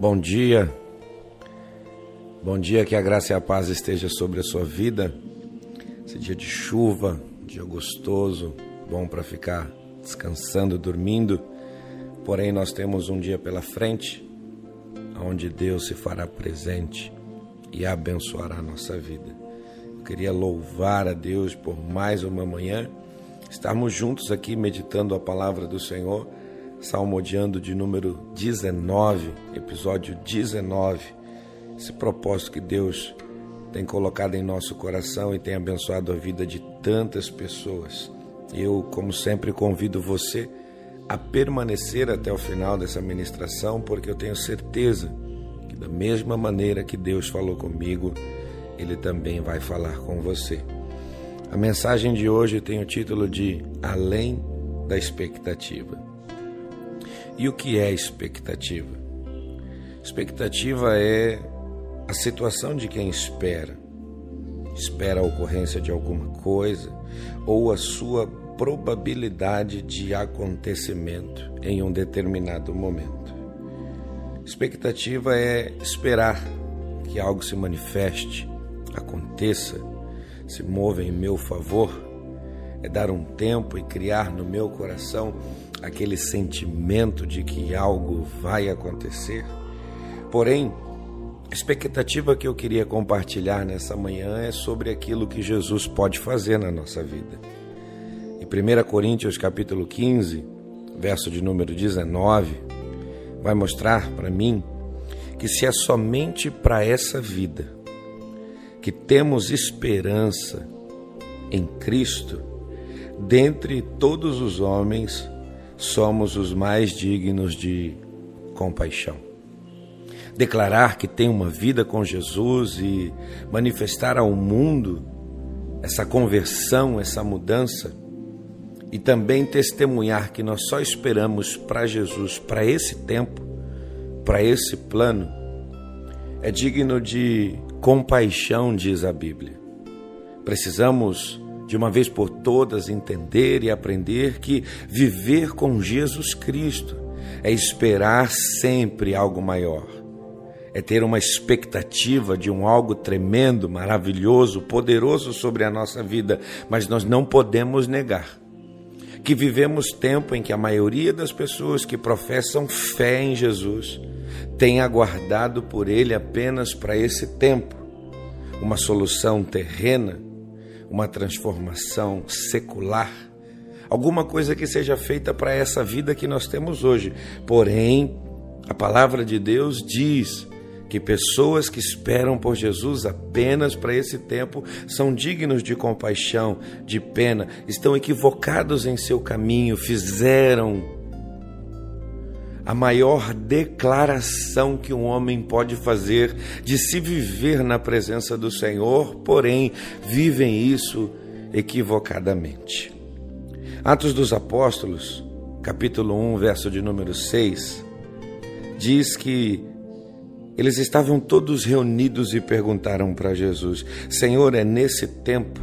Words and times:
Bom 0.00 0.18
dia. 0.18 0.74
Bom 2.42 2.58
dia, 2.58 2.86
que 2.86 2.96
a 2.96 3.02
graça 3.02 3.34
e 3.34 3.36
a 3.36 3.40
paz 3.40 3.68
esteja 3.68 4.08
sobre 4.08 4.40
a 4.40 4.42
sua 4.42 4.64
vida. 4.64 5.14
Esse 6.06 6.18
dia 6.18 6.34
de 6.34 6.46
chuva, 6.46 7.20
dia 7.44 7.62
gostoso, 7.62 8.54
bom 8.88 9.06
para 9.06 9.22
ficar 9.22 9.70
descansando, 10.00 10.78
dormindo. 10.78 11.38
Porém, 12.24 12.50
nós 12.50 12.72
temos 12.72 13.10
um 13.10 13.20
dia 13.20 13.38
pela 13.38 13.60
frente 13.60 14.26
onde 15.22 15.50
Deus 15.50 15.88
se 15.88 15.92
fará 15.92 16.26
presente 16.26 17.12
e 17.70 17.84
abençoará 17.84 18.56
a 18.56 18.62
nossa 18.62 18.98
vida. 18.98 19.36
Eu 19.98 20.02
queria 20.02 20.32
louvar 20.32 21.08
a 21.08 21.12
Deus 21.12 21.54
por 21.54 21.78
mais 21.78 22.24
uma 22.24 22.46
manhã, 22.46 22.88
estarmos 23.50 23.92
juntos 23.92 24.32
aqui 24.32 24.56
meditando 24.56 25.14
a 25.14 25.20
palavra 25.20 25.66
do 25.66 25.78
Senhor 25.78 26.26
salmodiando 26.80 27.60
de 27.60 27.74
número 27.74 28.18
19, 28.34 29.30
episódio 29.54 30.16
19. 30.24 31.00
Esse 31.76 31.92
propósito 31.92 32.52
que 32.52 32.60
Deus 32.60 33.14
tem 33.72 33.84
colocado 33.84 34.34
em 34.34 34.42
nosso 34.42 34.74
coração 34.74 35.34
e 35.34 35.38
tem 35.38 35.54
abençoado 35.54 36.12
a 36.12 36.16
vida 36.16 36.46
de 36.46 36.60
tantas 36.82 37.28
pessoas. 37.30 38.10
Eu, 38.52 38.82
como 38.90 39.12
sempre, 39.12 39.52
convido 39.52 40.00
você 40.00 40.48
a 41.08 41.16
permanecer 41.16 42.10
até 42.10 42.32
o 42.32 42.38
final 42.38 42.76
dessa 42.76 43.00
ministração, 43.00 43.80
porque 43.80 44.10
eu 44.10 44.14
tenho 44.14 44.34
certeza 44.34 45.12
que, 45.68 45.76
da 45.76 45.88
mesma 45.88 46.36
maneira 46.36 46.82
que 46.82 46.96
Deus 46.96 47.28
falou 47.28 47.56
comigo, 47.56 48.12
Ele 48.78 48.96
também 48.96 49.40
vai 49.40 49.60
falar 49.60 49.98
com 49.98 50.20
você. 50.20 50.60
A 51.50 51.56
mensagem 51.56 52.14
de 52.14 52.28
hoje 52.28 52.60
tem 52.60 52.80
o 52.80 52.86
título 52.86 53.28
de 53.28 53.64
Além 53.82 54.42
da 54.88 54.96
Expectativa. 54.96 56.09
E 57.38 57.48
o 57.48 57.52
que 57.52 57.78
é 57.78 57.90
expectativa? 57.90 58.98
Expectativa 60.02 60.98
é 60.98 61.38
a 62.08 62.12
situação 62.12 62.74
de 62.74 62.88
quem 62.88 63.08
espera. 63.08 63.78
Espera 64.74 65.20
a 65.20 65.22
ocorrência 65.22 65.80
de 65.80 65.90
alguma 65.90 66.28
coisa 66.40 66.92
ou 67.46 67.72
a 67.72 67.76
sua 67.76 68.26
probabilidade 68.56 69.82
de 69.82 70.14
acontecimento 70.14 71.50
em 71.62 71.82
um 71.82 71.90
determinado 71.90 72.74
momento. 72.74 73.34
Expectativa 74.44 75.36
é 75.36 75.72
esperar 75.80 76.42
que 77.04 77.20
algo 77.20 77.44
se 77.44 77.56
manifeste, 77.56 78.48
aconteça, 78.94 79.80
se 80.46 80.62
mova 80.62 81.02
em 81.02 81.12
meu 81.12 81.36
favor, 81.36 81.90
é 82.82 82.88
dar 82.88 83.10
um 83.10 83.24
tempo 83.24 83.78
e 83.78 83.82
criar 83.82 84.30
no 84.30 84.44
meu 84.44 84.68
coração 84.70 85.34
aquele 85.82 86.16
sentimento 86.16 87.26
de 87.26 87.42
que 87.42 87.74
algo 87.74 88.22
vai 88.40 88.68
acontecer. 88.68 89.44
Porém, 90.30 90.72
a 91.50 91.54
expectativa 91.54 92.36
que 92.36 92.46
eu 92.46 92.54
queria 92.54 92.84
compartilhar 92.84 93.64
nessa 93.64 93.96
manhã 93.96 94.38
é 94.38 94.52
sobre 94.52 94.90
aquilo 94.90 95.26
que 95.26 95.42
Jesus 95.42 95.86
pode 95.86 96.18
fazer 96.18 96.58
na 96.58 96.70
nossa 96.70 97.02
vida. 97.02 97.40
Em 98.40 98.44
1 98.44 98.84
Coríntios 98.84 99.36
capítulo 99.36 99.86
15, 99.86 100.44
verso 100.98 101.30
de 101.30 101.42
número 101.42 101.74
19, 101.74 102.54
vai 103.42 103.54
mostrar 103.54 104.10
para 104.12 104.30
mim 104.30 104.62
que 105.38 105.48
se 105.48 105.64
é 105.64 105.72
somente 105.72 106.50
para 106.50 106.84
essa 106.84 107.20
vida 107.20 107.80
que 108.80 108.90
temos 108.90 109.50
esperança 109.50 110.66
em 111.50 111.66
Cristo, 111.66 112.42
dentre 113.18 113.82
todos 113.82 114.40
os 114.40 114.60
homens, 114.60 115.29
somos 115.80 116.36
os 116.36 116.52
mais 116.52 116.90
dignos 116.90 117.54
de 117.54 117.96
compaixão. 118.54 119.16
Declarar 120.36 120.96
que 120.96 121.08
tem 121.08 121.28
uma 121.28 121.48
vida 121.48 121.84
com 121.84 122.04
Jesus 122.04 122.78
e 122.78 123.12
manifestar 123.50 124.18
ao 124.18 124.32
mundo 124.32 125.02
essa 125.82 126.04
conversão, 126.04 127.00
essa 127.00 127.24
mudança, 127.24 127.96
e 128.92 128.98
também 128.98 129.46
testemunhar 129.46 130.32
que 130.32 130.42
nós 130.42 130.66
só 130.68 130.80
esperamos 130.80 131.56
para 131.56 131.86
Jesus, 131.86 132.38
para 132.38 132.64
esse 132.64 132.96
tempo, 132.96 133.40
para 134.24 134.42
esse 134.42 134.76
plano, 134.76 135.28
é 136.42 136.50
digno 136.50 137.00
de 137.00 137.58
compaixão, 137.80 138.74
diz 138.74 139.04
a 139.04 139.12
Bíblia. 139.12 139.58
Precisamos 140.44 141.40
de 141.70 141.76
uma 141.76 141.88
vez 141.88 142.08
por 142.08 142.28
todas 142.28 142.88
entender 142.88 143.62
e 143.62 143.70
aprender 143.70 144.40
que 144.40 144.64
viver 144.88 145.52
com 145.52 145.80
Jesus 145.80 146.34
Cristo 146.34 146.96
é 147.44 147.52
esperar 147.52 148.28
sempre 148.28 149.14
algo 149.14 149.40
maior. 149.40 149.86
É 150.74 150.82
ter 150.82 151.04
uma 151.04 151.16
expectativa 151.16 152.36
de 152.36 152.50
um 152.50 152.66
algo 152.66 152.96
tremendo, 152.96 153.68
maravilhoso, 153.68 154.62
poderoso 154.62 155.32
sobre 155.32 155.62
a 155.62 155.70
nossa 155.70 156.02
vida, 156.02 156.40
mas 156.68 156.88
nós 156.88 157.04
não 157.04 157.24
podemos 157.24 157.86
negar 157.86 158.40
que 159.22 159.34
vivemos 159.34 159.92
tempo 159.92 160.34
em 160.34 160.42
que 160.42 160.52
a 160.52 160.56
maioria 160.56 161.12
das 161.12 161.30
pessoas 161.30 161.84
que 161.84 161.96
professam 161.96 162.66
fé 162.66 163.22
em 163.22 163.36
Jesus 163.36 164.00
tem 164.58 164.80
aguardado 164.80 165.62
por 165.62 165.88
ele 165.88 166.14
apenas 166.14 166.72
para 166.72 166.96
esse 166.96 167.36
tempo 167.36 167.76
uma 168.62 168.78
solução 168.78 169.44
terrena 169.44 170.29
uma 170.90 171.06
transformação 171.06 172.24
secular, 172.26 173.12
alguma 173.88 174.24
coisa 174.24 174.56
que 174.56 174.66
seja 174.66 174.96
feita 174.96 175.32
para 175.32 175.54
essa 175.54 175.84
vida 175.84 176.14
que 176.14 176.26
nós 176.26 176.48
temos 176.48 176.82
hoje. 176.82 177.12
Porém, 177.46 178.18
a 178.68 178.74
palavra 178.74 179.24
de 179.24 179.38
Deus 179.38 179.78
diz 179.78 180.48
que 180.88 180.98
pessoas 180.98 181.68
que 181.68 181.78
esperam 181.78 182.36
por 182.36 182.56
Jesus 182.56 183.06
apenas 183.06 183.76
para 183.76 183.94
esse 183.94 184.18
tempo 184.18 184.64
são 184.88 185.14
dignos 185.14 185.62
de 185.62 185.76
compaixão, 185.76 186.58
de 186.84 186.98
pena, 186.98 187.46
estão 187.68 187.96
equivocados 187.96 188.84
em 188.84 188.96
seu 188.96 189.20
caminho, 189.20 189.76
fizeram 189.76 190.99
a 192.70 192.74
maior 192.74 193.34
declaração 193.34 194.76
que 194.76 194.94
um 194.94 195.02
homem 195.02 195.42
pode 195.42 195.74
fazer 195.74 196.36
de 196.62 196.78
se 196.78 197.00
viver 197.00 197.64
na 197.64 197.80
presença 197.80 198.38
do 198.38 198.48
Senhor, 198.48 199.16
porém 199.24 199.72
vivem 200.06 200.68
isso 200.68 201.10
equivocadamente. 201.52 202.94
Atos 203.82 204.14
dos 204.14 204.32
Apóstolos, 204.32 205.20
capítulo 205.64 206.14
1, 206.14 206.36
verso 206.36 206.70
de 206.70 206.80
número 206.80 207.12
6, 207.12 207.84
diz 208.78 209.16
que 209.16 209.64
eles 210.56 210.78
estavam 210.78 211.18
todos 211.18 211.64
reunidos 211.64 212.34
e 212.34 212.40
perguntaram 212.40 213.12
para 213.14 213.34
Jesus: 213.34 213.84
Senhor, 214.08 214.54
é 214.54 214.62
nesse 214.62 215.08
tempo 215.08 215.60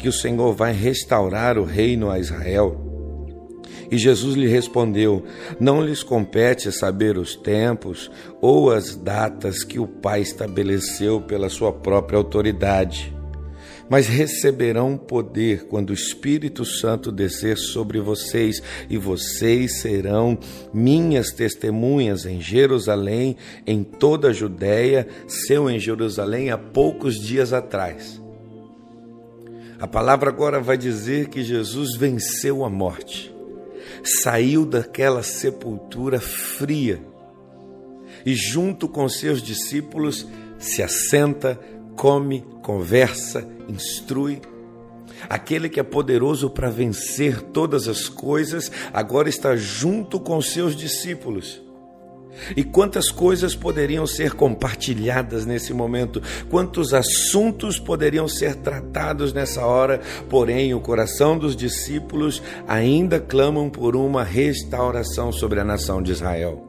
que 0.00 0.08
o 0.08 0.12
Senhor 0.12 0.52
vai 0.52 0.72
restaurar 0.72 1.56
o 1.56 1.64
reino 1.64 2.10
a 2.10 2.18
Israel? 2.18 2.91
E 3.92 3.98
Jesus 3.98 4.34
lhe 4.36 4.48
respondeu: 4.48 5.22
Não 5.60 5.84
lhes 5.84 6.02
compete 6.02 6.72
saber 6.72 7.18
os 7.18 7.36
tempos 7.36 8.10
ou 8.40 8.70
as 8.70 8.96
datas 8.96 9.62
que 9.62 9.78
o 9.78 9.86
Pai 9.86 10.22
estabeleceu 10.22 11.20
pela 11.20 11.50
sua 11.50 11.70
própria 11.70 12.16
autoridade, 12.16 13.14
mas 13.90 14.08
receberão 14.08 14.96
poder 14.96 15.64
quando 15.64 15.90
o 15.90 15.92
Espírito 15.92 16.64
Santo 16.64 17.12
descer 17.12 17.58
sobre 17.58 18.00
vocês, 18.00 18.62
e 18.88 18.96
vocês 18.96 19.80
serão 19.80 20.38
minhas 20.72 21.30
testemunhas 21.30 22.24
em 22.24 22.40
Jerusalém, 22.40 23.36
em 23.66 23.84
toda 23.84 24.28
a 24.28 24.32
Judéia, 24.32 25.06
seu 25.28 25.68
em 25.68 25.78
Jerusalém 25.78 26.50
há 26.50 26.56
poucos 26.56 27.20
dias 27.20 27.52
atrás. 27.52 28.18
A 29.78 29.86
palavra 29.86 30.30
agora 30.30 30.60
vai 30.60 30.78
dizer 30.78 31.28
que 31.28 31.44
Jesus 31.44 31.94
venceu 31.98 32.64
a 32.64 32.70
morte 32.70 33.31
saiu 34.02 34.64
daquela 34.64 35.22
sepultura 35.22 36.20
fria 36.20 37.00
e, 38.24 38.34
junto 38.34 38.88
com 38.88 39.08
seus 39.08 39.42
discípulos, 39.42 40.26
se 40.58 40.82
assenta, 40.82 41.58
come, 41.96 42.44
conversa, 42.62 43.46
instrui. 43.68 44.40
Aquele 45.28 45.68
que 45.68 45.80
é 45.80 45.82
poderoso 45.82 46.50
para 46.50 46.70
vencer 46.70 47.40
todas 47.40 47.88
as 47.88 48.08
coisas, 48.08 48.70
agora 48.92 49.28
está 49.28 49.56
junto 49.56 50.18
com 50.18 50.40
seus 50.40 50.74
discípulos 50.74 51.60
e 52.56 52.64
quantas 52.64 53.10
coisas 53.10 53.54
poderiam 53.54 54.06
ser 54.06 54.32
compartilhadas 54.32 55.46
nesse 55.46 55.72
momento, 55.72 56.22
quantos 56.48 56.94
assuntos 56.94 57.78
poderiam 57.78 58.26
ser 58.26 58.56
tratados 58.56 59.32
nessa 59.32 59.64
hora, 59.64 60.00
porém 60.28 60.74
o 60.74 60.80
coração 60.80 61.38
dos 61.38 61.54
discípulos 61.54 62.42
ainda 62.66 63.20
clamam 63.20 63.68
por 63.68 63.96
uma 63.96 64.24
restauração 64.24 65.32
sobre 65.32 65.60
a 65.60 65.64
nação 65.64 66.02
de 66.02 66.12
Israel. 66.12 66.66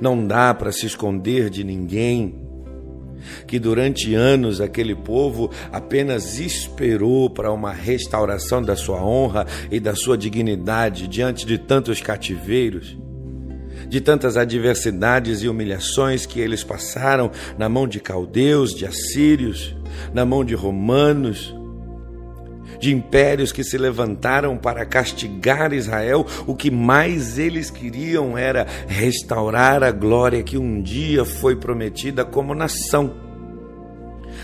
Não 0.00 0.26
dá 0.26 0.52
para 0.52 0.72
se 0.72 0.86
esconder 0.86 1.48
de 1.48 1.64
ninguém 1.64 2.46
que 3.46 3.58
durante 3.58 4.14
anos 4.14 4.60
aquele 4.60 4.94
povo 4.94 5.50
apenas 5.72 6.38
esperou 6.38 7.28
para 7.28 7.52
uma 7.52 7.72
restauração 7.72 8.62
da 8.62 8.76
sua 8.76 9.04
honra 9.04 9.44
e 9.70 9.80
da 9.80 9.94
sua 9.94 10.16
dignidade 10.16 11.08
diante 11.08 11.44
de 11.44 11.58
tantos 11.58 12.00
cativeiros 12.00 12.96
de 13.88 14.00
tantas 14.00 14.36
adversidades 14.36 15.42
e 15.42 15.48
humilhações 15.48 16.26
que 16.26 16.40
eles 16.40 16.62
passaram 16.62 17.30
na 17.56 17.68
mão 17.68 17.86
de 17.86 18.00
caldeus, 18.00 18.74
de 18.74 18.86
assírios, 18.86 19.74
na 20.12 20.24
mão 20.24 20.44
de 20.44 20.54
romanos, 20.54 21.54
de 22.78 22.94
impérios 22.94 23.50
que 23.52 23.64
se 23.64 23.76
levantaram 23.76 24.56
para 24.56 24.86
castigar 24.86 25.72
Israel, 25.72 26.24
o 26.46 26.54
que 26.54 26.70
mais 26.70 27.38
eles 27.38 27.70
queriam 27.70 28.38
era 28.38 28.66
restaurar 28.86 29.82
a 29.82 29.90
glória 29.90 30.42
que 30.42 30.56
um 30.56 30.80
dia 30.80 31.24
foi 31.24 31.56
prometida 31.56 32.24
como 32.24 32.54
nação. 32.54 33.28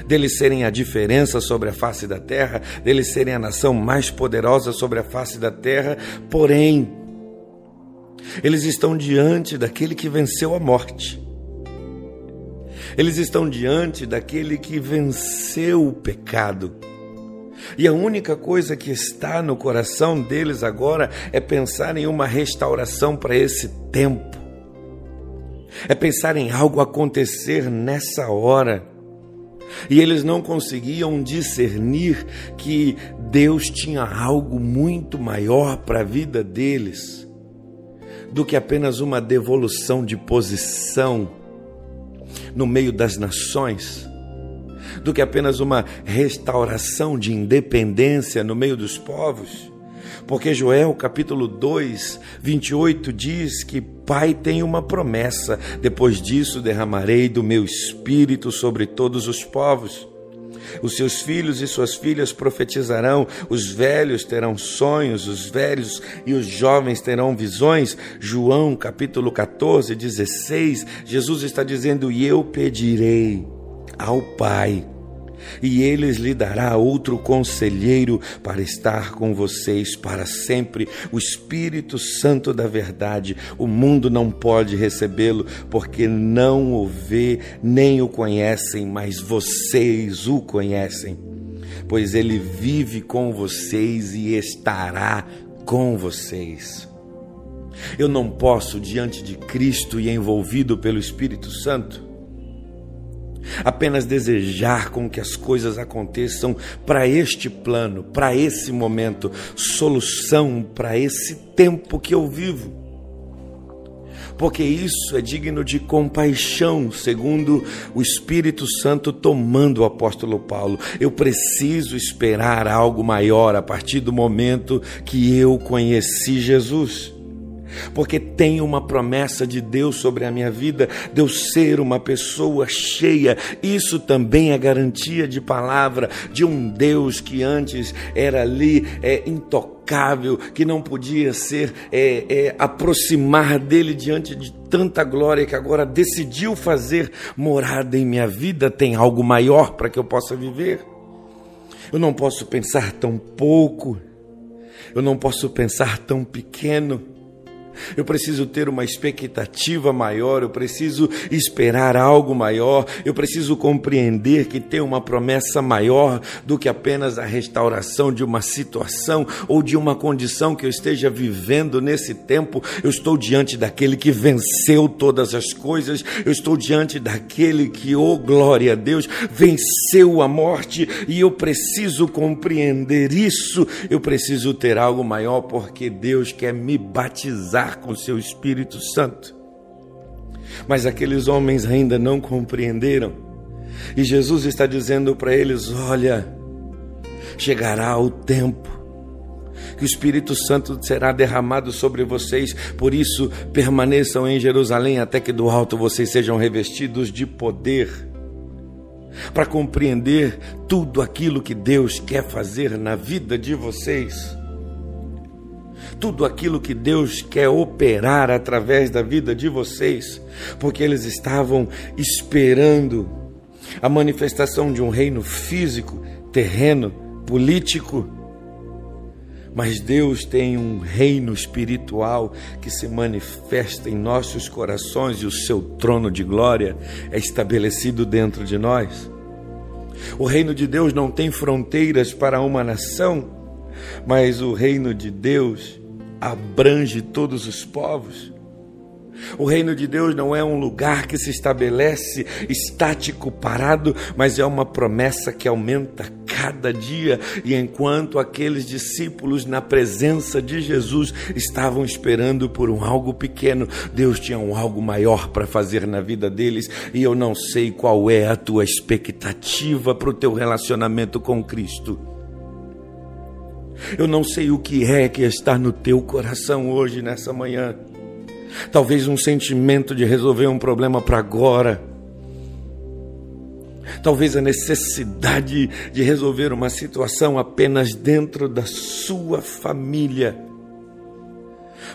Deles 0.07 0.37
serem 0.37 0.65
a 0.65 0.71
diferença 0.71 1.41
sobre 1.41 1.69
a 1.69 1.73
face 1.73 2.07
da 2.07 2.19
terra, 2.19 2.61
deles 2.83 3.13
serem 3.13 3.35
a 3.35 3.39
nação 3.39 3.73
mais 3.73 4.11
poderosa 4.11 4.73
sobre 4.73 4.99
a 4.99 5.05
face 5.05 5.39
da 5.39 5.53
terra, 5.53 5.97
porém, 6.29 7.04
eles 8.43 8.65
estão 8.65 8.97
diante 8.97 9.57
daquele 9.59 9.95
que 9.95 10.09
venceu 10.09 10.55
a 10.55 10.61
morte. 10.61 11.23
Eles 12.97 13.17
estão 13.17 13.49
diante 13.49 14.07
daquele 14.07 14.57
que 14.57 14.79
venceu 14.79 15.87
o 15.87 15.93
pecado 15.93 16.77
e 17.77 17.87
a 17.87 17.93
única 17.93 18.37
coisa 18.37 18.77
que 18.77 18.91
está 18.91 19.43
no 19.43 19.57
coração 19.57 20.21
deles 20.21 20.63
agora 20.63 21.11
é 21.33 21.41
pensar 21.41 21.97
em 21.97 22.07
uma 22.07 22.27
restauração 22.27 23.17
para 23.17 23.37
esse 23.37 23.69
tempo. 23.91 24.37
É 25.89 25.95
pensar 25.95 26.37
em 26.37 26.51
algo 26.51 26.81
acontecer 26.81 27.71
nessa 27.71 28.29
hora. 28.29 28.85
E 29.91 30.01
eles 30.01 30.23
não 30.23 30.41
conseguiam 30.41 31.23
discernir 31.23 32.25
que 32.57 32.97
Deus 33.31 33.71
tinha 33.71 34.03
algo 34.03 34.61
muito 34.61 35.19
maior 35.19 35.79
para 35.79 36.01
a 36.01 36.05
vida 36.05 36.45
deles 36.45 37.24
do 38.35 38.45
que 38.45 38.57
apenas 38.57 38.99
uma 38.99 39.21
devolução 39.21 40.05
de 40.05 40.17
posição 40.17 41.31
no 42.53 42.67
meio 42.67 42.93
das 42.93 43.17
nações 43.17 44.09
do 45.05 45.15
que 45.15 45.23
apenas 45.23 45.61
uma 45.61 45.85
restauração 46.05 47.19
de 47.19 47.33
independência 47.33 48.43
no 48.43 48.55
meio 48.55 48.77
dos 48.77 48.99
povos. 48.99 49.73
Porque 50.27 50.53
Joel 50.53 50.93
capítulo 50.95 51.47
2, 51.47 52.21
28 52.41 53.13
diz 53.13 53.63
que 53.63 53.81
Pai 53.81 54.35
tem 54.35 54.63
uma 54.63 54.83
promessa: 54.83 55.59
depois 55.81 56.21
disso 56.21 56.61
derramarei 56.61 57.29
do 57.29 57.43
meu 57.43 57.65
espírito 57.65 58.51
sobre 58.51 58.85
todos 58.85 59.29
os 59.29 59.45
povos. 59.45 60.09
Os 60.83 60.97
seus 60.97 61.21
filhos 61.23 61.61
e 61.61 61.67
suas 61.67 61.95
filhas 61.95 62.33
profetizarão, 62.33 63.27
os 63.49 63.71
velhos 63.71 64.25
terão 64.25 64.57
sonhos, 64.57 65.27
os 65.27 65.47
velhos 65.47 66.03
e 66.27 66.33
os 66.33 66.47
jovens 66.47 67.01
terão 67.01 67.37
visões. 67.37 67.97
João 68.21 68.77
capítulo 68.77 69.31
14, 69.31 69.95
16, 69.95 70.87
Jesus 71.05 71.43
está 71.43 71.63
dizendo: 71.63 72.11
E 72.11 72.27
eu 72.27 72.45
pedirei 72.45 73.47
ao 73.99 74.21
Pai, 74.23 74.85
e 75.63 75.83
ele 75.83 76.11
lhe 76.13 76.35
dará 76.35 76.77
outro 76.77 77.19
conselheiro 77.19 78.21
para 78.43 78.63
estar 78.63 79.13
com 79.13 79.35
vocês 79.35 79.97
para 79.97 80.27
sempre, 80.27 80.89
o 81.11 81.19
Espírito 81.19 81.99
Santo 81.99 82.53
da 82.53 82.67
verdade. 82.67 83.37
O 83.59 83.67
mundo 83.67 84.11
não 84.11 84.31
pode 84.31 84.77
recebê-lo, 84.77 85.47
porque 85.71 86.07
não 86.07 86.73
o 86.75 86.87
vê 86.87 87.41
nem 87.63 88.01
o 88.01 88.09
conhecem, 88.09 88.87
mas 88.87 89.21
vocês 89.21 90.27
o 90.27 90.41
conhecem, 90.41 91.19
pois 91.89 92.15
ele 92.15 92.39
vive 92.39 93.01
com 93.01 93.33
vocês 93.33 94.15
e 94.15 94.35
estará 94.35 95.27
com 95.65 95.97
vocês. 95.97 96.89
Eu 97.99 98.09
não 98.09 98.31
posso, 98.31 98.79
diante 98.79 99.23
de 99.23 99.37
Cristo 99.37 99.99
e 99.99 100.09
envolvido 100.09 100.79
pelo 100.79 100.99
Espírito 100.99 101.51
Santo, 101.51 102.04
apenas 103.65 104.05
desejar 104.05 104.91
com 104.91 105.09
que 105.09 105.21
as 105.21 105.37
coisas 105.37 105.79
aconteçam 105.79 106.57
para 106.87 107.07
este 107.07 107.49
plano, 107.49 108.03
para 108.05 108.35
esse 108.35 108.73
momento, 108.73 109.31
solução 109.57 110.65
para 110.75 110.99
esse 110.99 111.35
tempo 111.57 111.99
que 111.99 112.15
eu 112.15 112.29
vivo. 112.29 112.85
Porque 114.37 114.65
isso 114.65 115.17
é 115.17 115.21
digno 115.21 115.65
de 115.65 115.79
compaixão, 115.79 116.91
segundo 116.91 117.63
o 117.95 118.03
Espírito 118.03 118.67
Santo 118.67 119.13
tomando 119.13 119.79
o 119.83 119.85
apóstolo 119.85 120.41
Paulo. 120.41 120.79
Eu 120.99 121.11
preciso 121.11 121.97
esperar 121.97 122.67
algo 122.67 123.05
maior 123.05 123.55
a 123.55 123.63
partir 123.63 124.01
do 124.01 124.13
momento 124.13 124.83
que 125.05 125.37
eu 125.39 125.57
conheci 125.59 126.41
Jesus 126.41 127.14
porque 127.95 128.19
tem 128.19 128.61
uma 128.61 128.87
promessa 128.87 129.47
de 129.47 129.61
Deus 129.61 129.97
sobre 129.97 130.25
a 130.25 130.31
minha 130.31 130.51
vida, 130.51 130.89
de 131.13 131.21
eu 131.21 131.29
ser 131.29 131.81
uma 131.81 131.99
pessoa 131.99 132.67
cheia. 132.69 133.37
Isso 133.63 133.99
também 133.99 134.53
é 134.53 134.59
garantia 134.59 135.27
de 135.27 135.41
palavra 135.41 136.09
de 136.33 136.45
um 136.45 136.69
Deus 136.69 137.21
que 137.21 137.43
antes 137.43 137.95
era 138.15 138.43
ali 138.43 138.87
é, 139.03 139.23
intocável, 139.27 140.37
que 140.37 140.65
não 140.65 140.81
podia 140.81 141.33
ser 141.33 141.73
é, 141.93 142.25
é, 142.29 142.55
aproximar 142.59 143.59
dele 143.59 143.95
diante 143.95 144.35
de 144.35 144.53
tanta 144.53 145.05
glória 145.05 145.47
que 145.47 145.55
agora 145.55 145.87
decidiu 145.87 146.57
fazer 146.57 147.11
morada 147.37 147.97
em 147.97 148.05
minha 148.05 148.27
vida. 148.27 148.71
Tem 148.71 148.95
algo 148.95 149.23
maior 149.23 149.73
para 149.73 149.89
que 149.89 149.99
eu 149.99 150.05
possa 150.05 150.35
viver. 150.35 150.81
Eu 151.93 151.99
não 151.99 152.13
posso 152.13 152.47
pensar 152.47 152.93
tão 152.93 153.17
pouco. 153.17 153.97
Eu 154.95 155.03
não 155.03 155.17
posso 155.17 155.51
pensar 155.51 155.99
tão 155.99 156.25
pequeno 156.25 157.14
eu 157.97 158.05
preciso 158.05 158.47
ter 158.47 158.69
uma 158.69 158.85
expectativa 158.85 159.93
maior, 159.93 160.43
eu 160.43 160.51
preciso 160.51 161.09
esperar 161.31 161.97
algo 161.97 162.35
maior, 162.35 162.87
eu 163.05 163.15
preciso 163.15 163.57
compreender 163.57 164.47
que 164.47 164.61
tem 164.61 164.81
uma 164.81 165.01
promessa 165.01 165.63
maior 165.63 166.21
do 166.45 166.59
que 166.59 166.69
apenas 166.69 167.19
a 167.19 167.25
restauração 167.25 168.13
de 168.13 168.25
uma 168.25 168.41
situação 168.41 169.27
ou 169.49 169.63
de 169.63 169.77
uma 169.77 169.95
condição 169.95 170.55
que 170.55 170.67
eu 170.67 170.71
esteja 170.71 171.09
vivendo 171.11 171.81
nesse 171.81 172.15
tempo. 172.15 172.63
Eu 172.83 172.91
estou 172.91 173.17
diante 173.17 173.57
daquele 173.57 173.97
que 173.97 174.11
venceu 174.11 174.89
todas 174.89 175.35
as 175.35 175.53
coisas, 175.53 176.05
eu 176.25 176.33
estou 176.33 176.57
diante 176.57 176.99
daquele 176.99 177.69
que, 177.69 177.95
oh 177.95 178.17
glória 178.17 178.73
a 178.73 178.77
Deus, 178.77 179.09
venceu 179.31 180.23
a 180.23 180.29
morte 180.29 180.89
e 181.09 181.21
eu 181.21 181.31
preciso 181.31 182.09
compreender 182.09 183.13
isso. 183.13 183.67
Eu 183.89 184.01
preciso 184.01 184.55
ter 184.55 184.79
algo 184.79 185.05
maior 185.05 185.43
porque 185.43 185.89
Deus 185.89 186.33
quer 186.33 186.53
me 186.53 186.77
batizar 186.77 187.64
com 187.73 187.95
seu 187.95 188.19
Espírito 188.19 188.81
Santo. 188.81 189.35
Mas 190.69 190.87
aqueles 190.87 191.29
homens 191.29 191.67
ainda 191.67 191.99
não 191.99 192.21
compreenderam. 192.21 193.13
E 193.97 194.05
Jesus 194.05 194.45
está 194.45 194.67
dizendo 194.67 195.17
para 195.17 195.35
eles: 195.35 195.71
Olha, 195.73 196.27
chegará 197.39 197.99
o 197.99 198.11
tempo 198.11 198.75
que 199.77 199.85
o 199.85 199.87
Espírito 199.87 200.35
Santo 200.35 200.79
será 200.83 201.11
derramado 201.13 201.73
sobre 201.73 202.05
vocês, 202.05 202.53
por 202.77 202.95
isso 202.95 203.31
permaneçam 203.53 204.29
em 204.29 204.39
Jerusalém 204.39 204.99
até 204.99 205.19
que 205.19 205.33
do 205.33 205.49
alto 205.49 205.77
vocês 205.77 206.11
sejam 206.11 206.37
revestidos 206.37 207.11
de 207.11 207.27
poder, 207.27 207.89
para 209.33 209.47
compreender 209.47 210.39
tudo 210.69 211.01
aquilo 211.01 211.43
que 211.43 211.55
Deus 211.55 211.99
quer 211.99 212.25
fazer 212.25 212.79
na 212.79 212.95
vida 212.95 213.39
de 213.39 213.55
vocês 213.55 214.37
tudo 215.99 216.25
aquilo 216.25 216.61
que 216.61 216.75
Deus 216.75 217.23
quer 217.23 217.49
operar 217.49 218.31
através 218.31 218.91
da 218.91 219.03
vida 219.03 219.35
de 219.35 219.49
vocês, 219.49 220.21
porque 220.59 220.83
eles 220.83 221.05
estavam 221.05 221.69
esperando 221.97 223.09
a 223.81 223.89
manifestação 223.89 224.73
de 224.73 224.83
um 224.83 224.89
reino 224.89 225.23
físico, 225.23 226.05
terreno, 226.33 226.91
político. 227.27 228.09
Mas 229.55 229.79
Deus 229.79 230.25
tem 230.25 230.59
um 230.59 230.81
reino 230.81 231.33
espiritual 231.33 232.33
que 232.61 232.71
se 232.71 232.89
manifesta 232.89 233.89
em 233.89 233.95
nossos 233.95 234.49
corações 234.49 235.19
e 235.19 235.27
o 235.27 235.31
seu 235.31 235.63
trono 235.63 236.11
de 236.11 236.25
glória 236.25 236.77
é 237.11 237.19
estabelecido 237.19 238.05
dentro 238.05 238.45
de 238.45 238.59
nós. 238.59 239.11
O 240.19 240.25
reino 240.25 240.55
de 240.55 240.67
Deus 240.67 240.93
não 240.93 241.09
tem 241.09 241.31
fronteiras 241.31 242.13
para 242.13 242.41
uma 242.41 242.65
nação, 242.65 243.31
mas 244.05 244.41
o 244.41 244.53
reino 244.53 244.93
de 244.93 245.11
Deus 245.11 245.81
abrange 246.21 247.03
todos 247.03 247.47
os 247.47 247.65
povos. 247.65 248.35
O 249.39 249.45
reino 249.45 249.75
de 249.75 249.87
Deus 249.87 250.15
não 250.15 250.35
é 250.35 250.43
um 250.43 250.59
lugar 250.59 251.07
que 251.07 251.17
se 251.17 251.31
estabelece 251.31 252.27
estático, 252.49 253.31
parado, 253.31 253.95
mas 254.17 254.39
é 254.39 254.45
uma 254.45 254.67
promessa 254.67 255.33
que 255.33 255.47
aumenta 255.47 256.13
cada 256.27 256.73
dia. 256.73 257.21
E 257.45 257.55
enquanto 257.55 258.19
aqueles 258.19 258.67
discípulos, 258.67 259.45
na 259.45 259.61
presença 259.61 260.43
de 260.43 260.61
Jesus, 260.61 261.15
estavam 261.35 261.85
esperando 261.85 262.49
por 262.49 262.69
um 262.69 262.85
algo 262.85 263.15
pequeno, 263.15 263.69
Deus 263.93 264.19
tinha 264.19 264.39
um 264.39 264.57
algo 264.57 264.83
maior 264.83 265.29
para 265.29 265.47
fazer 265.47 265.87
na 265.87 266.01
vida 266.01 266.29
deles. 266.29 266.69
E 266.93 267.03
eu 267.03 267.15
não 267.15 267.35
sei 267.35 267.71
qual 267.71 268.11
é 268.11 268.27
a 268.27 268.37
tua 268.37 268.65
expectativa 268.65 269.95
para 269.95 270.11
o 270.11 270.15
teu 270.15 270.33
relacionamento 270.33 271.21
com 271.21 271.43
Cristo. 271.43 272.14
Eu 273.99 274.07
não 274.07 274.25
sei 274.25 274.51
o 274.51 274.59
que 274.59 274.85
é 274.85 275.09
que 275.09 275.23
está 275.23 275.59
no 275.59 275.73
teu 275.73 276.01
coração 276.01 276.71
hoje, 276.71 277.03
nessa 277.03 277.33
manhã. 277.33 277.75
Talvez 278.71 279.07
um 279.07 279.17
sentimento 279.17 279.95
de 279.95 280.05
resolver 280.05 280.47
um 280.47 280.59
problema 280.59 281.01
para 281.01 281.19
agora. 281.19 281.83
Talvez 284.03 284.37
a 284.37 284.41
necessidade 284.41 285.69
de 285.93 286.03
resolver 286.03 286.53
uma 286.53 286.71
situação 286.71 287.39
apenas 287.39 287.95
dentro 287.95 288.49
da 288.49 288.65
sua 288.65 289.41
família. 289.41 290.37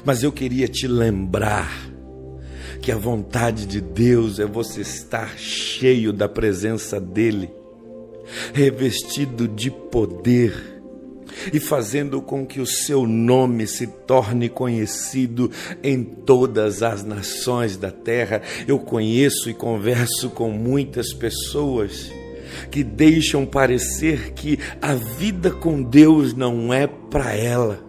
Mas 0.03 0.23
eu 0.23 0.31
queria 0.31 0.67
te 0.67 0.87
lembrar 0.87 1.89
que 2.81 2.91
a 2.91 2.97
vontade 2.97 3.65
de 3.65 3.81
Deus 3.81 4.39
é 4.39 4.45
você 4.45 4.81
estar 4.81 5.37
cheio 5.37 6.13
da 6.13 6.29
presença 6.29 6.99
dEle, 6.99 7.49
revestido 8.53 9.47
de 9.47 9.69
poder 9.69 10.78
e 11.53 11.59
fazendo 11.59 12.21
com 12.21 12.45
que 12.45 12.59
o 12.59 12.65
seu 12.65 13.05
nome 13.05 13.67
se 13.67 13.87
torne 13.87 14.49
conhecido 14.49 15.51
em 15.83 16.03
todas 16.03 16.83
as 16.83 17.03
nações 17.03 17.77
da 17.77 17.91
terra. 17.91 18.41
Eu 18.67 18.79
conheço 18.79 19.49
e 19.49 19.53
converso 19.53 20.29
com 20.29 20.49
muitas 20.49 21.13
pessoas 21.13 22.11
que 22.71 22.83
deixam 22.83 23.45
parecer 23.45 24.33
que 24.33 24.59
a 24.81 24.93
vida 24.95 25.51
com 25.51 25.81
Deus 25.81 26.33
não 26.33 26.73
é 26.73 26.87
para 26.87 27.33
ela. 27.33 27.79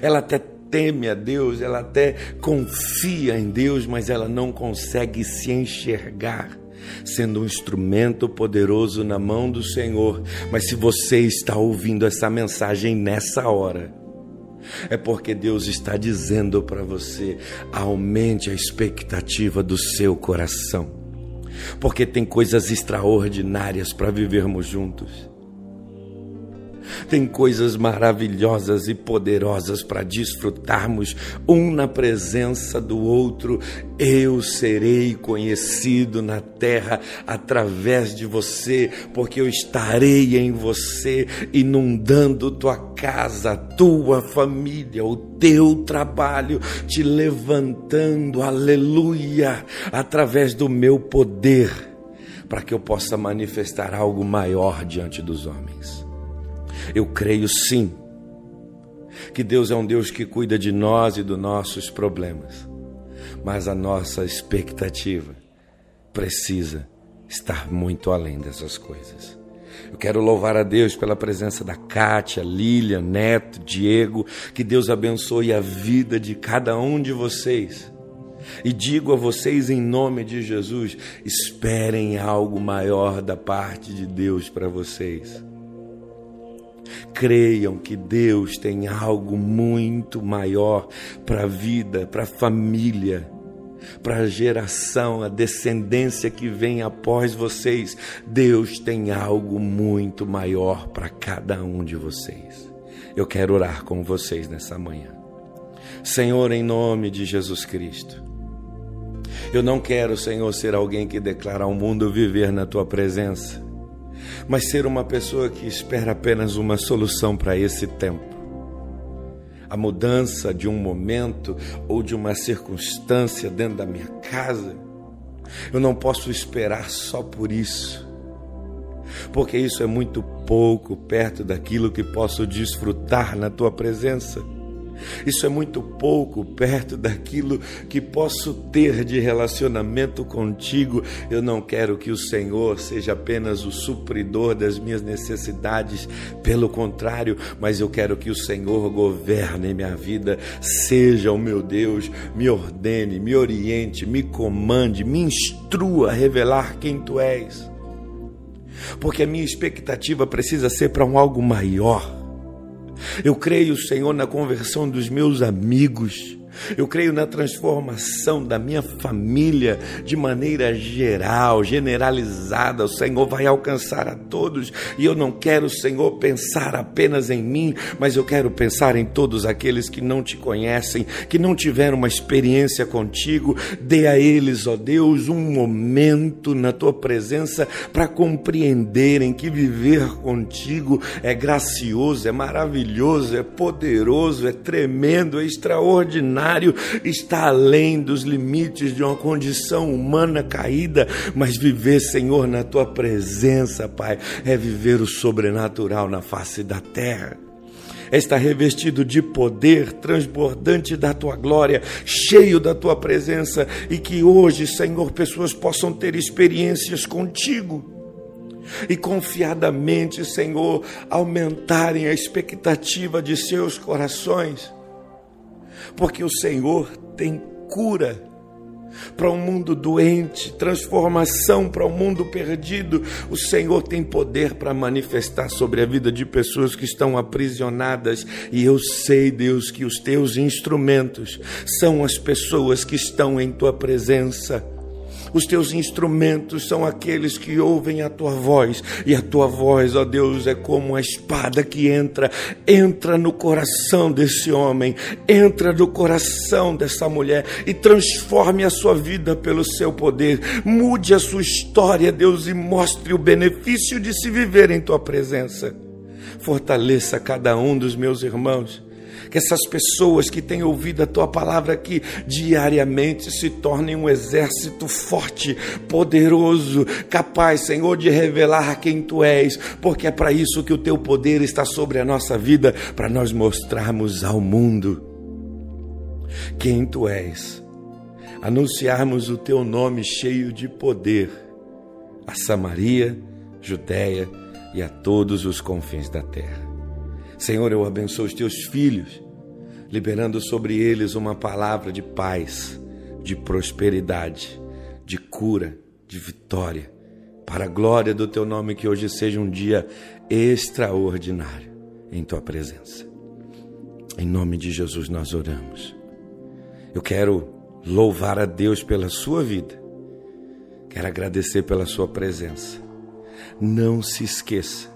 Ela 0.00 0.20
até 0.20 0.38
teme 0.38 1.08
a 1.08 1.14
Deus, 1.14 1.60
ela 1.60 1.80
até 1.80 2.14
confia 2.40 3.38
em 3.38 3.50
Deus, 3.50 3.84
mas 3.84 4.08
ela 4.08 4.28
não 4.28 4.50
consegue 4.52 5.22
se 5.22 5.52
enxergar 5.52 6.61
sendo 7.04 7.42
um 7.42 7.44
instrumento 7.44 8.28
poderoso 8.28 9.04
na 9.04 9.18
mão 9.18 9.50
do 9.50 9.62
Senhor. 9.62 10.22
Mas 10.50 10.68
se 10.68 10.74
você 10.74 11.20
está 11.20 11.56
ouvindo 11.56 12.06
essa 12.06 12.28
mensagem 12.28 12.94
nessa 12.94 13.48
hora, 13.48 13.92
é 14.88 14.96
porque 14.96 15.34
Deus 15.34 15.66
está 15.66 15.96
dizendo 15.96 16.62
para 16.62 16.82
você: 16.82 17.38
aumente 17.72 18.50
a 18.50 18.54
expectativa 18.54 19.62
do 19.62 19.76
seu 19.76 20.14
coração, 20.14 20.90
porque 21.80 22.06
tem 22.06 22.24
coisas 22.24 22.70
extraordinárias 22.70 23.92
para 23.92 24.10
vivermos 24.10 24.66
juntos. 24.66 25.31
Tem 27.08 27.26
coisas 27.26 27.76
maravilhosas 27.76 28.88
e 28.88 28.94
poderosas 28.94 29.82
para 29.82 30.02
desfrutarmos 30.02 31.16
um 31.48 31.70
na 31.70 31.88
presença 31.88 32.80
do 32.80 32.98
outro. 32.98 33.60
Eu 33.98 34.42
serei 34.42 35.14
conhecido 35.14 36.22
na 36.22 36.40
terra 36.40 37.00
através 37.26 38.14
de 38.14 38.26
você, 38.26 38.90
porque 39.12 39.40
eu 39.40 39.48
estarei 39.48 40.36
em 40.36 40.52
você, 40.52 41.26
inundando 41.52 42.50
tua 42.50 42.76
casa, 42.94 43.56
tua 43.56 44.22
família, 44.22 45.04
o 45.04 45.16
teu 45.16 45.76
trabalho, 45.84 46.60
te 46.86 47.02
levantando, 47.02 48.42
aleluia, 48.42 49.64
através 49.90 50.54
do 50.54 50.68
meu 50.68 50.98
poder, 50.98 51.70
para 52.48 52.62
que 52.62 52.72
eu 52.72 52.80
possa 52.80 53.16
manifestar 53.16 53.94
algo 53.94 54.24
maior 54.24 54.84
diante 54.84 55.20
dos 55.20 55.46
homens. 55.46 56.01
Eu 56.94 57.06
creio 57.06 57.48
sim 57.48 57.92
que 59.34 59.44
Deus 59.44 59.70
é 59.70 59.76
um 59.76 59.84
Deus 59.84 60.10
que 60.10 60.24
cuida 60.24 60.58
de 60.58 60.72
nós 60.72 61.16
e 61.16 61.22
dos 61.22 61.38
nossos 61.38 61.90
problemas, 61.90 62.68
mas 63.44 63.68
a 63.68 63.74
nossa 63.74 64.24
expectativa 64.24 65.34
precisa 66.12 66.88
estar 67.28 67.70
muito 67.72 68.10
além 68.10 68.38
dessas 68.38 68.76
coisas. 68.76 69.38
Eu 69.90 69.96
quero 69.96 70.20
louvar 70.20 70.56
a 70.56 70.62
Deus 70.62 70.94
pela 70.94 71.16
presença 71.16 71.64
da 71.64 71.74
Kátia, 71.74 72.42
Lilian, 72.42 73.00
Neto, 73.00 73.58
Diego. 73.60 74.26
Que 74.54 74.62
Deus 74.62 74.90
abençoe 74.90 75.52
a 75.52 75.60
vida 75.60 76.20
de 76.20 76.34
cada 76.34 76.78
um 76.78 77.00
de 77.00 77.12
vocês. 77.12 77.90
E 78.64 78.72
digo 78.72 79.12
a 79.12 79.16
vocês 79.16 79.70
em 79.70 79.80
nome 79.80 80.24
de 80.24 80.42
Jesus: 80.42 80.96
esperem 81.24 82.18
algo 82.18 82.60
maior 82.60 83.22
da 83.22 83.36
parte 83.36 83.92
de 83.92 84.06
Deus 84.06 84.48
para 84.48 84.68
vocês. 84.68 85.42
Creiam 87.14 87.76
que 87.78 87.96
Deus 87.96 88.56
tem 88.56 88.88
algo 88.88 89.36
muito 89.36 90.22
maior 90.22 90.88
para 91.24 91.44
a 91.44 91.46
vida, 91.46 92.06
para 92.06 92.24
a 92.24 92.26
família, 92.26 93.30
para 94.02 94.18
a 94.18 94.26
geração, 94.26 95.22
a 95.22 95.28
descendência 95.28 96.30
que 96.30 96.48
vem 96.48 96.82
após 96.82 97.34
vocês. 97.34 97.96
Deus 98.26 98.78
tem 98.78 99.10
algo 99.10 99.58
muito 99.58 100.26
maior 100.26 100.88
para 100.88 101.08
cada 101.08 101.62
um 101.62 101.84
de 101.84 101.96
vocês. 101.96 102.70
Eu 103.14 103.26
quero 103.26 103.54
orar 103.54 103.84
com 103.84 104.02
vocês 104.02 104.48
nessa 104.48 104.78
manhã. 104.78 105.10
Senhor, 106.02 106.50
em 106.50 106.62
nome 106.62 107.10
de 107.10 107.24
Jesus 107.24 107.64
Cristo. 107.64 108.22
Eu 109.52 109.62
não 109.62 109.80
quero, 109.80 110.16
Senhor, 110.16 110.50
ser 110.52 110.74
alguém 110.74 111.06
que 111.06 111.20
declara 111.20 111.64
ao 111.64 111.74
mundo 111.74 112.10
viver 112.10 112.50
na 112.50 112.64
tua 112.64 112.86
presença 112.86 113.71
mas 114.48 114.70
ser 114.70 114.86
uma 114.86 115.04
pessoa 115.04 115.48
que 115.48 115.66
espera 115.66 116.12
apenas 116.12 116.56
uma 116.56 116.76
solução 116.76 117.36
para 117.36 117.56
esse 117.56 117.86
tempo. 117.86 118.32
A 119.68 119.76
mudança 119.76 120.52
de 120.52 120.68
um 120.68 120.76
momento 120.76 121.56
ou 121.88 122.02
de 122.02 122.14
uma 122.14 122.34
circunstância 122.34 123.48
dentro 123.48 123.78
da 123.78 123.86
minha 123.86 124.06
casa, 124.30 124.76
eu 125.72 125.80
não 125.80 125.94
posso 125.94 126.30
esperar 126.30 126.90
só 126.90 127.22
por 127.22 127.50
isso, 127.50 128.06
porque 129.32 129.56
isso 129.56 129.82
é 129.82 129.86
muito 129.86 130.22
pouco 130.46 130.96
perto 130.96 131.42
daquilo 131.42 131.90
que 131.90 132.04
posso 132.04 132.46
desfrutar 132.46 133.36
na 133.36 133.48
tua 133.48 133.70
presença. 133.70 134.42
Isso 135.26 135.44
é 135.46 135.48
muito 135.48 135.82
pouco 135.82 136.44
perto 136.44 136.96
daquilo 136.96 137.58
que 137.88 138.00
posso 138.00 138.54
ter 138.72 139.04
de 139.04 139.20
relacionamento 139.20 140.24
contigo. 140.24 141.02
Eu 141.30 141.42
não 141.42 141.60
quero 141.60 141.96
que 141.96 142.10
o 142.10 142.16
Senhor 142.16 142.78
seja 142.78 143.12
apenas 143.12 143.64
o 143.64 143.72
supridor 143.72 144.54
das 144.54 144.78
minhas 144.78 145.02
necessidades, 145.02 146.08
pelo 146.42 146.68
contrário, 146.68 147.36
mas 147.60 147.80
eu 147.80 147.88
quero 147.88 148.16
que 148.16 148.30
o 148.30 148.34
Senhor 148.34 148.90
governe 148.90 149.74
minha 149.74 149.96
vida, 149.96 150.38
seja 150.60 151.32
o 151.32 151.38
meu 151.38 151.62
Deus, 151.62 152.10
me 152.34 152.48
ordene, 152.48 153.18
me 153.18 153.34
oriente, 153.34 154.06
me 154.06 154.22
comande, 154.22 155.04
me 155.04 155.20
instrua 155.20 156.10
a 156.10 156.14
revelar 156.14 156.76
quem 156.78 157.00
tu 157.00 157.18
és. 157.20 157.70
Porque 159.00 159.22
a 159.22 159.26
minha 159.26 159.44
expectativa 159.44 160.26
precisa 160.26 160.68
ser 160.68 160.90
para 160.90 161.04
um 161.04 161.18
algo 161.18 161.40
maior 161.42 162.21
eu 163.24 163.34
creio, 163.34 163.76
Senhor, 163.76 164.12
na 164.12 164.26
conversão 164.26 164.88
dos 164.88 165.08
meus 165.08 165.42
amigos. 165.42 166.36
Eu 166.76 166.86
creio 166.86 167.12
na 167.12 167.26
transformação 167.26 168.42
da 168.42 168.58
minha 168.58 168.82
família 168.82 169.78
de 170.04 170.16
maneira 170.16 170.74
geral, 170.74 171.64
generalizada. 171.64 172.84
O 172.84 172.88
Senhor 172.88 173.26
vai 173.26 173.46
alcançar 173.46 174.08
a 174.08 174.14
todos 174.14 174.72
e 174.98 175.04
eu 175.04 175.14
não 175.14 175.30
quero, 175.30 175.68
Senhor, 175.68 176.18
pensar 176.18 176.74
apenas 176.74 177.30
em 177.30 177.42
mim, 177.42 177.74
mas 177.98 178.16
eu 178.16 178.24
quero 178.24 178.50
pensar 178.50 178.96
em 178.96 179.04
todos 179.04 179.46
aqueles 179.46 179.88
que 179.88 180.00
não 180.00 180.22
te 180.22 180.36
conhecem, 180.36 181.06
que 181.28 181.38
não 181.38 181.54
tiveram 181.54 181.96
uma 181.96 182.08
experiência 182.08 182.84
contigo. 182.84 183.56
Dê 183.80 184.06
a 184.06 184.18
eles, 184.18 184.66
ó 184.66 184.76
Deus, 184.76 185.28
um 185.28 185.52
momento 185.52 186.54
na 186.54 186.72
tua 186.72 186.92
presença 186.92 187.66
para 187.92 188.08
compreenderem 188.08 189.32
que 189.32 189.48
viver 189.50 190.06
contigo 190.16 191.00
é 191.22 191.34
gracioso, 191.34 192.28
é 192.28 192.32
maravilhoso, 192.32 193.36
é 193.36 193.42
poderoso, 193.42 194.46
é 194.46 194.52
tremendo, 194.52 195.40
é 195.40 195.44
extraordinário 195.44 196.41
está 197.04 197.46
além 197.46 198.00
dos 198.00 198.22
limites 198.22 198.94
de 198.94 199.02
uma 199.02 199.16
condição 199.16 199.92
humana 199.92 200.42
caída, 200.42 201.06
mas 201.34 201.56
viver, 201.56 202.00
Senhor, 202.00 202.46
na 202.46 202.64
tua 202.64 202.86
presença, 202.86 203.88
Pai, 203.88 204.18
é 204.44 204.56
viver 204.56 205.00
o 205.00 205.06
sobrenatural 205.06 206.08
na 206.08 206.20
face 206.20 206.62
da 206.62 206.80
terra 206.80 207.38
é 208.12 208.18
estar 208.18 208.36
revestido 208.36 209.06
de 209.06 209.22
poder, 209.22 209.90
transbordante 209.94 210.98
da 210.98 211.14
tua 211.14 211.34
glória, 211.34 211.80
cheio 212.04 212.60
da 212.60 212.74
tua 212.74 212.94
presença, 212.94 213.66
e 213.88 213.96
que 213.96 214.22
hoje, 214.22 214.66
Senhor, 214.66 215.10
pessoas 215.12 215.54
possam 215.54 215.90
ter 215.90 216.14
experiências 216.14 217.06
contigo. 217.06 217.90
E 218.86 218.98
confiadamente, 218.98 220.26
Senhor, 220.26 220.84
aumentarem 221.08 222.06
a 222.06 222.12
expectativa 222.12 223.22
de 223.22 223.34
seus 223.34 223.78
corações 223.78 224.70
porque 225.96 226.22
o 226.22 226.30
Senhor 226.30 226.88
tem 227.16 227.40
cura 227.68 228.32
para 229.16 229.30
um 229.30 229.38
mundo 229.38 229.74
doente, 229.74 230.52
transformação 230.52 231.68
para 231.68 231.86
um 231.86 231.90
mundo 231.90 232.26
perdido. 232.26 233.02
O 233.30 233.36
Senhor 233.36 233.82
tem 233.82 234.02
poder 234.02 234.54
para 234.54 234.74
manifestar 234.74 235.48
sobre 235.48 235.80
a 235.80 235.86
vida 235.86 236.12
de 236.12 236.24
pessoas 236.26 236.76
que 236.76 236.84
estão 236.84 237.16
aprisionadas, 237.16 238.26
e 238.50 238.64
eu 238.64 238.78
sei, 238.78 239.30
Deus, 239.30 239.70
que 239.70 239.84
os 239.84 239.98
teus 239.98 240.36
instrumentos 240.36 241.40
são 241.78 242.04
as 242.04 242.18
pessoas 242.18 242.84
que 242.84 242.96
estão 242.96 243.40
em 243.40 243.50
tua 243.50 243.72
presença 243.72 244.64
Os 245.32 245.46
teus 245.46 245.72
instrumentos 245.72 246.68
são 246.68 246.84
aqueles 246.84 247.38
que 247.38 247.58
ouvem 247.58 248.02
a 248.02 248.10
tua 248.10 248.32
voz, 248.32 248.82
e 249.06 249.14
a 249.14 249.22
tua 249.22 249.46
voz, 249.46 249.96
ó 249.96 250.04
Deus, 250.04 250.46
é 250.46 250.54
como 250.54 250.88
uma 250.88 251.00
espada 251.00 251.62
que 251.62 251.88
entra, 251.88 252.30
entra 252.66 253.16
no 253.16 253.32
coração 253.32 254.12
desse 254.12 254.52
homem, 254.52 254.94
entra 255.26 255.72
no 255.72 255.86
coração 255.86 256.76
dessa 256.76 257.08
mulher 257.08 257.44
e 257.66 257.72
transforme 257.72 258.64
a 258.64 258.70
sua 258.70 258.94
vida 258.94 259.34
pelo 259.34 259.64
seu 259.64 259.92
poder. 259.92 260.40
Mude 260.64 261.14
a 261.14 261.18
sua 261.18 261.40
história, 261.42 262.12
Deus, 262.12 262.46
e 262.46 262.54
mostre 262.54 263.14
o 263.14 263.18
benefício 263.18 263.98
de 263.98 264.12
se 264.12 264.30
viver 264.30 264.70
em 264.70 264.80
tua 264.80 264.98
presença. 264.98 265.74
Fortaleça 266.40 267.18
cada 267.18 267.56
um 267.56 267.78
dos 267.78 267.96
meus 267.96 268.22
irmãos 268.22 268.82
que 269.32 269.38
essas 269.38 269.66
pessoas 269.66 270.28
que 270.28 270.42
têm 270.42 270.62
ouvido 270.62 271.02
a 271.02 271.06
tua 271.06 271.26
palavra 271.26 271.72
aqui 271.72 272.02
diariamente 272.26 273.30
se 273.30 273.48
tornem 273.48 273.96
um 273.96 274.06
exército 274.06 274.86
forte, 274.86 275.56
poderoso, 275.88 276.84
capaz, 277.08 277.62
Senhor, 277.62 277.96
de 277.96 278.10
revelar 278.10 278.78
quem 278.78 279.00
tu 279.00 279.24
és, 279.24 279.56
porque 279.80 280.06
é 280.06 280.10
para 280.10 280.30
isso 280.30 280.62
que 280.62 280.72
o 280.74 280.76
teu 280.76 280.98
poder 280.98 281.40
está 281.40 281.64
sobre 281.64 281.98
a 281.98 282.04
nossa 282.04 282.36
vida, 282.36 282.74
para 282.94 283.08
nós 283.08 283.32
mostrarmos 283.32 284.22
ao 284.22 284.38
mundo 284.38 285.02
quem 286.58 286.84
tu 286.84 287.08
és, 287.08 287.62
anunciarmos 288.42 289.30
o 289.30 289.38
teu 289.38 289.64
nome 289.64 290.04
cheio 290.04 290.52
de 290.52 290.68
poder 290.68 291.30
a 292.26 292.34
Samaria, 292.34 293.18
Judéia 293.62 294.28
e 294.74 294.82
a 294.82 294.90
todos 294.90 295.46
os 295.46 295.58
confins 295.58 296.10
da 296.10 296.22
terra. 296.22 296.71
Senhor, 297.42 297.72
eu 297.72 297.84
abençoo 297.84 298.24
os 298.24 298.32
teus 298.32 298.66
filhos, 298.66 299.20
liberando 299.90 300.40
sobre 300.40 300.78
eles 300.78 301.16
uma 301.16 301.34
palavra 301.34 301.90
de 301.90 302.00
paz, 302.00 302.80
de 303.20 303.34
prosperidade, 303.34 304.62
de 305.04 305.18
cura, 305.18 305.76
de 306.06 306.20
vitória, 306.20 306.92
para 307.44 307.64
a 307.64 307.68
glória 307.68 308.14
do 308.14 308.28
teu 308.28 308.44
nome, 308.44 308.76
que 308.76 308.86
hoje 308.86 309.08
seja 309.08 309.40
um 309.40 309.50
dia 309.50 309.88
extraordinário 310.30 311.72
em 312.12 312.22
tua 312.22 312.40
presença. 312.40 313.04
Em 314.16 314.24
nome 314.24 314.56
de 314.56 314.70
Jesus 314.70 315.08
nós 315.08 315.34
oramos. 315.34 315.96
Eu 316.94 317.02
quero 317.02 317.52
louvar 317.84 318.38
a 318.38 318.46
Deus 318.46 318.84
pela 318.84 319.08
sua 319.08 319.42
vida. 319.42 319.82
Quero 320.88 321.08
agradecer 321.08 321.64
pela 321.64 321.86
sua 321.86 322.06
presença. 322.06 322.80
Não 323.60 324.00
se 324.00 324.22
esqueça 324.22 324.92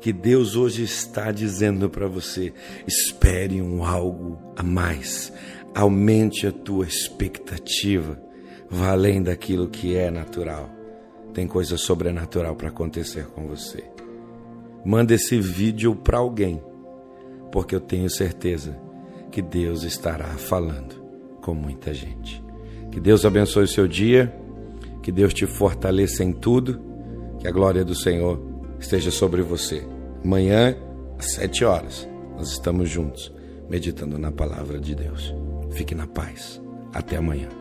que 0.00 0.12
Deus 0.12 0.56
hoje 0.56 0.82
está 0.82 1.30
dizendo 1.30 1.90
para 1.90 2.08
você: 2.08 2.52
espere 2.86 3.60
um 3.60 3.84
algo 3.84 4.38
a 4.56 4.62
mais, 4.62 5.32
aumente 5.74 6.46
a 6.46 6.52
tua 6.52 6.86
expectativa, 6.86 8.20
vá 8.68 8.90
além 8.90 9.22
daquilo 9.22 9.68
que 9.68 9.94
é 9.94 10.10
natural. 10.10 10.70
Tem 11.34 11.46
coisa 11.46 11.76
sobrenatural 11.76 12.56
para 12.56 12.68
acontecer 12.68 13.26
com 13.26 13.46
você. 13.46 13.84
Manda 14.84 15.14
esse 15.14 15.38
vídeo 15.38 15.94
para 15.94 16.18
alguém, 16.18 16.60
porque 17.52 17.74
eu 17.74 17.80
tenho 17.80 18.10
certeza 18.10 18.76
que 19.30 19.42
Deus 19.42 19.84
estará 19.84 20.26
falando 20.26 21.00
com 21.40 21.54
muita 21.54 21.94
gente. 21.94 22.42
Que 22.90 22.98
Deus 22.98 23.24
abençoe 23.24 23.64
o 23.64 23.68
seu 23.68 23.86
dia, 23.86 24.34
que 25.02 25.12
Deus 25.12 25.32
te 25.32 25.46
fortaleça 25.46 26.24
em 26.24 26.32
tudo, 26.32 26.80
que 27.38 27.46
a 27.46 27.52
glória 27.52 27.84
do 27.84 27.94
Senhor 27.94 28.49
esteja 28.80 29.10
sobre 29.10 29.42
você. 29.42 29.86
Amanhã, 30.24 30.76
às 31.18 31.32
sete 31.32 31.64
horas, 31.64 32.08
nós 32.36 32.50
estamos 32.50 32.88
juntos, 32.88 33.32
meditando 33.68 34.18
na 34.18 34.32
palavra 34.32 34.80
de 34.80 34.94
Deus. 34.94 35.32
Fique 35.70 35.94
na 35.94 36.06
paz. 36.06 36.60
Até 36.92 37.16
amanhã. 37.16 37.59